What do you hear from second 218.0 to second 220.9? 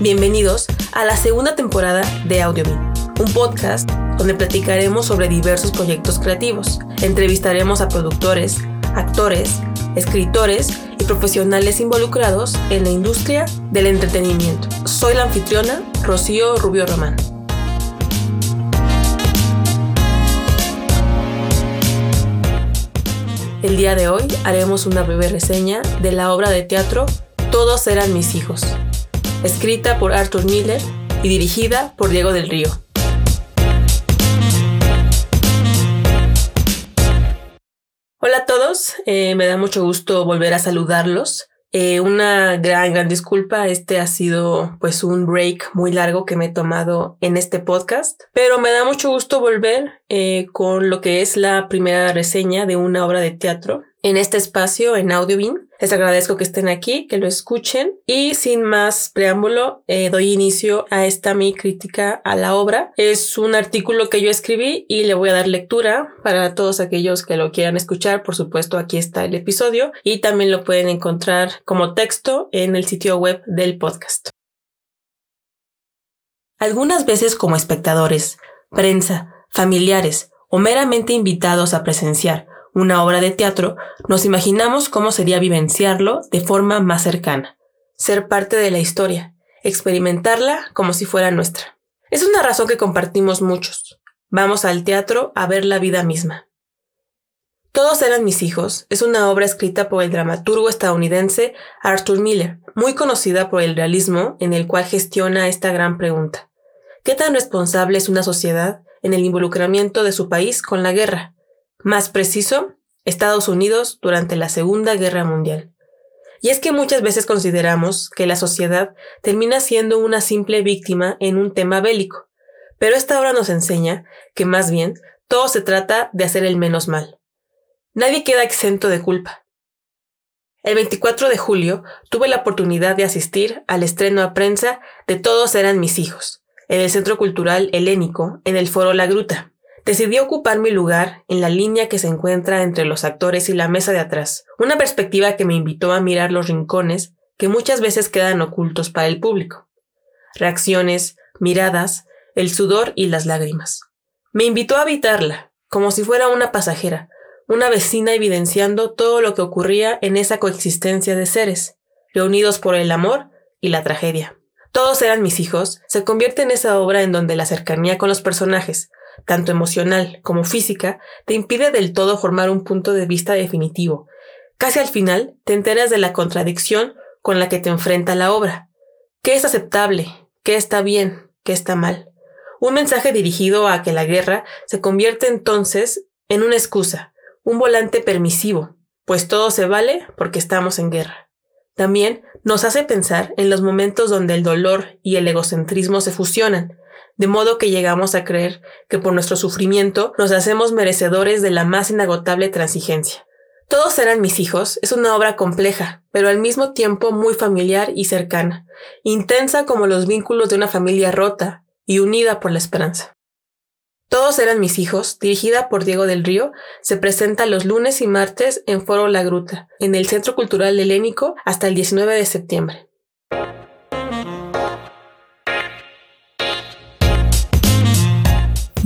y martes en Foro La Gruta, en el Centro Cultural